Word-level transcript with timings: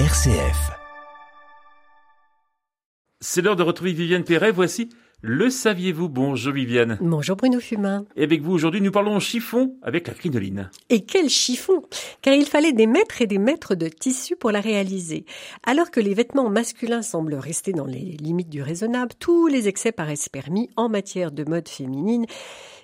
RCF. 0.00 0.72
C'est 3.20 3.42
l'heure 3.42 3.54
de 3.54 3.62
retrouver 3.62 3.92
Viviane 3.92 4.24
Perret. 4.24 4.50
Voici 4.50 4.88
le 5.26 5.48
saviez-vous? 5.48 6.10
Bonjour 6.10 6.52
Viviane. 6.52 6.98
Bonjour 7.00 7.36
Bruno 7.36 7.58
Fumain. 7.58 8.04
Et 8.14 8.24
avec 8.24 8.42
vous 8.42 8.52
aujourd'hui, 8.52 8.82
nous 8.82 8.90
parlons 8.90 9.18
chiffon 9.20 9.74
avec 9.80 10.06
la 10.06 10.12
crinoline. 10.12 10.68
Et 10.90 11.06
quel 11.06 11.30
chiffon? 11.30 11.80
Car 12.20 12.34
il 12.34 12.44
fallait 12.44 12.74
des 12.74 12.86
mètres 12.86 13.22
et 13.22 13.26
des 13.26 13.38
mètres 13.38 13.74
de 13.74 13.88
tissu 13.88 14.36
pour 14.36 14.50
la 14.50 14.60
réaliser. 14.60 15.24
Alors 15.66 15.90
que 15.90 16.00
les 16.00 16.12
vêtements 16.12 16.50
masculins 16.50 17.00
semblent 17.00 17.36
rester 17.36 17.72
dans 17.72 17.86
les 17.86 18.18
limites 18.20 18.50
du 18.50 18.60
raisonnable, 18.60 19.12
tous 19.18 19.46
les 19.46 19.66
excès 19.66 19.92
paraissent 19.92 20.28
permis 20.28 20.68
en 20.76 20.90
matière 20.90 21.32
de 21.32 21.48
mode 21.48 21.70
féminine 21.70 22.26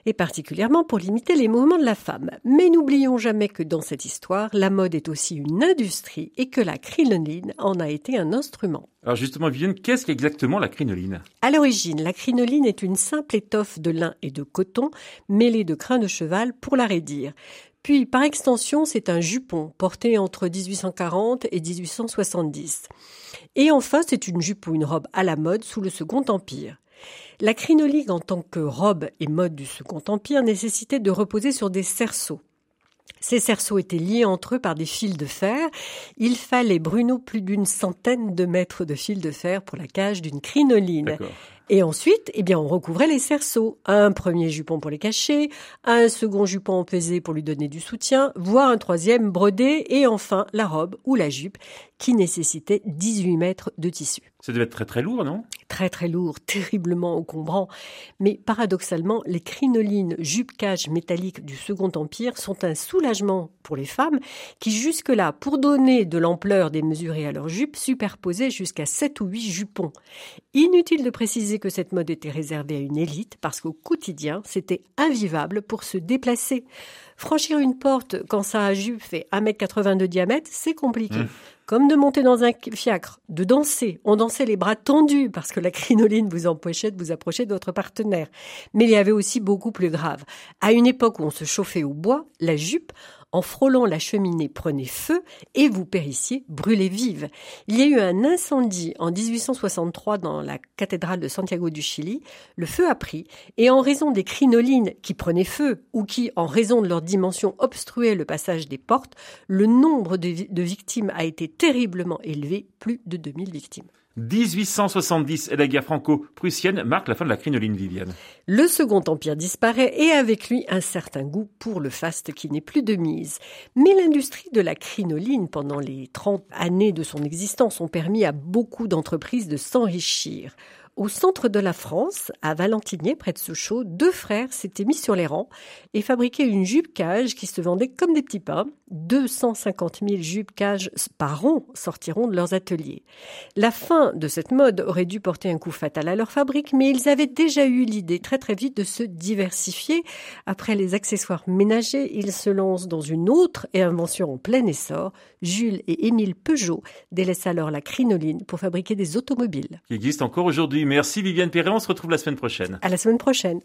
et 0.06 0.14
particulièrement 0.14 0.82
pour 0.82 0.98
limiter 0.98 1.34
les 1.34 1.46
mouvements 1.46 1.76
de 1.76 1.84
la 1.84 1.94
femme. 1.94 2.30
Mais 2.46 2.70
n'oublions 2.70 3.18
jamais 3.18 3.48
que 3.48 3.62
dans 3.62 3.82
cette 3.82 4.06
histoire, 4.06 4.48
la 4.54 4.70
mode 4.70 4.94
est 4.94 5.10
aussi 5.10 5.36
une 5.36 5.62
industrie 5.62 6.32
et 6.38 6.48
que 6.48 6.62
la 6.62 6.78
crinoline 6.78 7.52
en 7.58 7.78
a 7.80 7.90
été 7.90 8.16
un 8.16 8.32
instrument. 8.32 8.88
Alors 9.02 9.16
justement, 9.16 9.50
Viviane, 9.50 9.74
qu'est-ce 9.74 10.06
qu'exactement 10.06 10.58
la 10.58 10.68
crinoline? 10.68 11.20
À 11.42 11.50
l'origine, 11.50 12.02
la 12.02 12.14
crinoline 12.14 12.29
est 12.38 12.82
une 12.82 12.96
simple 12.96 13.36
étoffe 13.36 13.78
de 13.78 13.90
lin 13.90 14.14
et 14.22 14.30
de 14.30 14.42
coton 14.42 14.90
mêlée 15.28 15.64
de 15.64 15.74
crin 15.74 15.98
de 15.98 16.06
cheval 16.06 16.52
pour 16.52 16.76
la 16.76 16.86
raidir. 16.86 17.32
Puis, 17.82 18.04
par 18.04 18.22
extension, 18.22 18.84
c'est 18.84 19.08
un 19.08 19.20
jupon 19.20 19.72
porté 19.78 20.18
entre 20.18 20.48
1840 20.48 21.46
et 21.50 21.60
1870. 21.60 22.88
Et 23.56 23.70
enfin, 23.70 24.00
c'est 24.06 24.28
une 24.28 24.40
jupe 24.40 24.66
ou 24.66 24.74
une 24.74 24.84
robe 24.84 25.06
à 25.12 25.22
la 25.22 25.36
mode 25.36 25.64
sous 25.64 25.80
le 25.80 25.88
Second 25.88 26.24
Empire. 26.28 26.76
La 27.40 27.54
crinoline 27.54 28.10
en 28.10 28.20
tant 28.20 28.42
que 28.42 28.60
robe 28.60 29.08
et 29.18 29.26
mode 29.26 29.54
du 29.54 29.64
Second 29.64 30.02
Empire 30.08 30.42
nécessitait 30.42 31.00
de 31.00 31.10
reposer 31.10 31.52
sur 31.52 31.70
des 31.70 31.82
cerceaux. 31.82 32.40
Ces 33.18 33.40
cerceaux 33.40 33.78
étaient 33.78 33.98
liés 33.98 34.24
entre 34.24 34.54
eux 34.54 34.58
par 34.58 34.74
des 34.74 34.86
fils 34.86 35.16
de 35.16 35.26
fer. 35.26 35.68
Il 36.16 36.36
fallait, 36.36 36.78
Bruno, 36.78 37.18
plus 37.18 37.42
d'une 37.42 37.66
centaine 37.66 38.34
de 38.34 38.46
mètres 38.46 38.84
de 38.84 38.94
fils 38.94 39.18
de 39.18 39.30
fer 39.30 39.62
pour 39.62 39.78
la 39.78 39.86
cage 39.86 40.22
d'une 40.22 40.40
crinoline. 40.40 41.18
Et 41.72 41.84
ensuite, 41.84 42.32
eh 42.34 42.42
bien, 42.42 42.58
on 42.58 42.66
recouvrait 42.66 43.06
les 43.06 43.20
cerceaux. 43.20 43.78
Un 43.86 44.10
premier 44.10 44.50
jupon 44.50 44.80
pour 44.80 44.90
les 44.90 44.98
cacher, 44.98 45.50
un 45.84 46.08
second 46.08 46.44
jupon 46.44 46.84
pesé 46.84 47.20
pour 47.20 47.32
lui 47.32 47.44
donner 47.44 47.68
du 47.68 47.78
soutien, 47.78 48.32
voire 48.34 48.70
un 48.70 48.76
troisième 48.76 49.30
brodé, 49.30 49.86
et 49.88 50.04
enfin 50.08 50.46
la 50.52 50.66
robe 50.66 50.96
ou 51.04 51.14
la 51.14 51.30
jupe 51.30 51.58
qui 52.00 52.14
nécessitait 52.14 52.82
18 52.86 53.36
mètres 53.36 53.70
de 53.78 53.88
tissu. 53.88 54.32
Ça 54.40 54.52
devait 54.52 54.64
être 54.64 54.72
très 54.72 54.86
très 54.86 55.02
lourd, 55.02 55.22
non? 55.22 55.44
Très 55.68 55.90
très 55.90 56.08
lourd, 56.08 56.40
terriblement 56.46 57.14
encombrant. 57.14 57.68
Mais 58.18 58.40
paradoxalement, 58.44 59.22
les 59.26 59.40
crinolines 59.40 60.16
jupe-cage 60.18 60.88
métalliques 60.88 61.44
du 61.44 61.54
Second 61.54 61.92
Empire 61.94 62.38
sont 62.38 62.64
un 62.64 62.74
soulagement 62.74 63.50
pour 63.62 63.76
les 63.76 63.84
femmes 63.84 64.18
qui 64.58 64.72
jusque-là, 64.72 65.32
pour 65.32 65.58
donner 65.58 66.06
de 66.06 66.16
l'ampleur 66.16 66.70
démesurée 66.70 67.26
à 67.26 67.32
leur 67.32 67.48
jupe, 67.48 67.76
superposaient 67.76 68.50
jusqu'à 68.50 68.86
7 68.86 69.20
ou 69.20 69.26
8 69.26 69.40
jupons. 69.42 69.92
Inutile 70.54 71.04
de 71.04 71.10
préciser 71.10 71.59
que 71.60 71.68
cette 71.68 71.92
mode 71.92 72.10
était 72.10 72.30
réservée 72.30 72.76
à 72.76 72.80
une 72.80 72.96
élite 72.96 73.36
parce 73.40 73.60
qu'au 73.60 73.72
quotidien, 73.72 74.42
c'était 74.44 74.82
invivable 74.96 75.62
pour 75.62 75.84
se 75.84 75.98
déplacer. 75.98 76.64
Franchir 77.16 77.58
une 77.58 77.78
porte 77.78 78.16
quand 78.28 78.42
sa 78.42 78.74
jupe 78.74 79.02
fait 79.02 79.28
1m80 79.32 79.98
de 79.98 80.06
diamètre, 80.06 80.48
c'est 80.50 80.74
compliqué. 80.74 81.18
Mmh. 81.18 81.28
Comme 81.66 81.86
de 81.86 81.94
monter 81.94 82.24
dans 82.24 82.42
un 82.42 82.50
fiacre, 82.74 83.20
de 83.28 83.44
danser. 83.44 84.00
On 84.04 84.16
dansait 84.16 84.46
les 84.46 84.56
bras 84.56 84.74
tendus 84.74 85.30
parce 85.30 85.52
que 85.52 85.60
la 85.60 85.70
crinoline 85.70 86.28
vous 86.28 86.48
empêchait 86.48 86.90
de 86.90 86.98
vous 86.98 87.12
approcher 87.12 87.46
de 87.46 87.52
votre 87.52 87.70
partenaire. 87.70 88.26
Mais 88.74 88.84
il 88.84 88.90
y 88.90 88.96
avait 88.96 89.12
aussi 89.12 89.38
beaucoup 89.38 89.70
plus 89.70 89.90
grave. 89.90 90.24
À 90.60 90.72
une 90.72 90.86
époque 90.86 91.20
où 91.20 91.22
on 91.22 91.30
se 91.30 91.44
chauffait 91.44 91.84
au 91.84 91.92
bois, 91.94 92.26
la 92.40 92.56
jupe, 92.56 92.92
en 93.32 93.42
frôlant 93.42 93.86
la 93.86 93.98
cheminée, 93.98 94.48
prenait 94.48 94.84
feu 94.84 95.22
et 95.54 95.68
vous 95.68 95.84
périssiez 95.84 96.44
brûlé 96.48 96.88
vive. 96.88 97.28
Il 97.68 97.78
y 97.78 97.82
a 97.82 97.86
eu 97.86 98.00
un 98.00 98.24
incendie 98.24 98.94
en 98.98 99.10
1863 99.10 100.18
dans 100.18 100.42
la 100.42 100.58
cathédrale 100.76 101.20
de 101.20 101.28
Santiago 101.28 101.70
du 101.70 101.82
Chili. 101.82 102.22
Le 102.56 102.66
feu 102.66 102.88
a 102.88 102.94
pris 102.94 103.26
et 103.56 103.70
en 103.70 103.80
raison 103.80 104.10
des 104.10 104.24
crinolines 104.24 104.92
qui 105.02 105.14
prenaient 105.14 105.44
feu 105.44 105.84
ou 105.92 106.04
qui, 106.04 106.30
en 106.36 106.46
raison 106.46 106.82
de 106.82 106.88
leur 106.88 107.02
dimension, 107.02 107.54
obstruaient 107.58 108.14
le 108.14 108.24
passage 108.24 108.68
des 108.68 108.78
portes, 108.78 109.14
le 109.46 109.66
nombre 109.66 110.16
de, 110.16 110.46
de 110.52 110.62
victimes 110.62 111.12
a 111.14 111.24
été 111.24 111.48
terriblement 111.48 112.20
élevé, 112.22 112.68
plus 112.78 113.00
de 113.06 113.16
2000 113.16 113.50
victimes. 113.50 113.88
1870 114.16 115.50
et 115.52 115.56
la 115.56 115.68
guerre 115.68 115.84
franco-prussienne 115.84 116.82
marque 116.82 117.08
la 117.08 117.14
fin 117.14 117.24
de 117.24 117.30
la 117.30 117.36
crinoline, 117.36 117.76
Viviane. 117.76 118.12
Le 118.46 118.66
Second 118.66 119.02
Empire 119.06 119.36
disparaît 119.36 119.94
et 119.96 120.10
avec 120.10 120.48
lui 120.50 120.64
un 120.68 120.80
certain 120.80 121.22
goût 121.22 121.48
pour 121.58 121.80
le 121.80 121.90
faste 121.90 122.32
qui 122.32 122.50
n'est 122.50 122.60
plus 122.60 122.82
de 122.82 122.96
mise. 122.96 123.38
Mais 123.76 123.94
l'industrie 123.94 124.50
de 124.52 124.60
la 124.60 124.74
crinoline 124.74 125.48
pendant 125.48 125.78
les 125.78 126.08
30 126.08 126.44
années 126.50 126.92
de 126.92 127.04
son 127.04 127.22
existence 127.22 127.80
ont 127.80 127.88
permis 127.88 128.24
à 128.24 128.32
beaucoup 128.32 128.88
d'entreprises 128.88 129.48
de 129.48 129.56
s'enrichir. 129.56 130.56
Au 131.00 131.08
centre 131.08 131.48
de 131.48 131.58
la 131.58 131.72
France, 131.72 132.30
à 132.42 132.52
Valentinier, 132.52 133.16
près 133.16 133.32
de 133.32 133.38
Sochaux, 133.38 133.84
deux 133.84 134.10
frères 134.10 134.52
s'étaient 134.52 134.84
mis 134.84 134.92
sur 134.92 135.16
les 135.16 135.24
rangs 135.24 135.48
et 135.94 136.02
fabriquaient 136.02 136.46
une 136.46 136.66
jupe-cage 136.66 137.34
qui 137.34 137.46
se 137.46 137.62
vendait 137.62 137.88
comme 137.88 138.12
des 138.12 138.20
petits 138.20 138.38
pains. 138.38 138.66
250 138.90 140.00
000 140.06 140.20
jupes-cages 140.20 140.90
par 141.16 141.46
an 141.46 141.64
sortiront 141.74 142.26
de 142.26 142.36
leurs 142.36 142.52
ateliers. 142.52 143.04
La 143.56 143.70
fin 143.70 144.12
de 144.14 144.28
cette 144.28 144.50
mode 144.52 144.84
aurait 144.86 145.06
dû 145.06 145.20
porter 145.20 145.48
un 145.48 145.56
coup 145.56 145.70
fatal 145.70 146.08
à 146.08 146.16
leur 146.16 146.30
fabrique, 146.30 146.74
mais 146.74 146.90
ils 146.90 147.08
avaient 147.08 147.26
déjà 147.28 147.64
eu 147.64 147.84
l'idée 147.84 148.18
très 148.18 148.36
très 148.36 148.54
vite 148.54 148.76
de 148.76 148.84
se 148.84 149.02
diversifier. 149.02 150.02
Après 150.44 150.74
les 150.74 150.94
accessoires 150.94 151.44
ménagers, 151.46 152.14
ils 152.14 152.32
se 152.32 152.50
lancent 152.50 152.88
dans 152.88 153.00
une 153.00 153.30
autre 153.30 153.68
invention 153.74 154.34
en 154.34 154.36
plein 154.36 154.66
essor. 154.66 155.12
Jules 155.40 155.82
et 155.86 156.08
Émile 156.08 156.34
Peugeot 156.34 156.82
délaissent 157.10 157.46
alors 157.46 157.70
la 157.70 157.80
crinoline 157.80 158.44
pour 158.44 158.58
fabriquer 158.58 158.96
des 158.96 159.16
automobiles. 159.16 159.80
Qui 159.86 159.94
existe 159.94 160.20
encore 160.20 160.44
aujourd'hui. 160.44 160.84
Merci 160.90 161.22
Viviane 161.22 161.50
Perret, 161.50 161.70
on 161.70 161.78
se 161.78 161.86
retrouve 161.86 162.10
la 162.10 162.18
semaine 162.18 162.34
prochaine. 162.34 162.80
À 162.82 162.88
la 162.88 162.96
semaine 162.96 163.16
prochaine. 163.16 163.60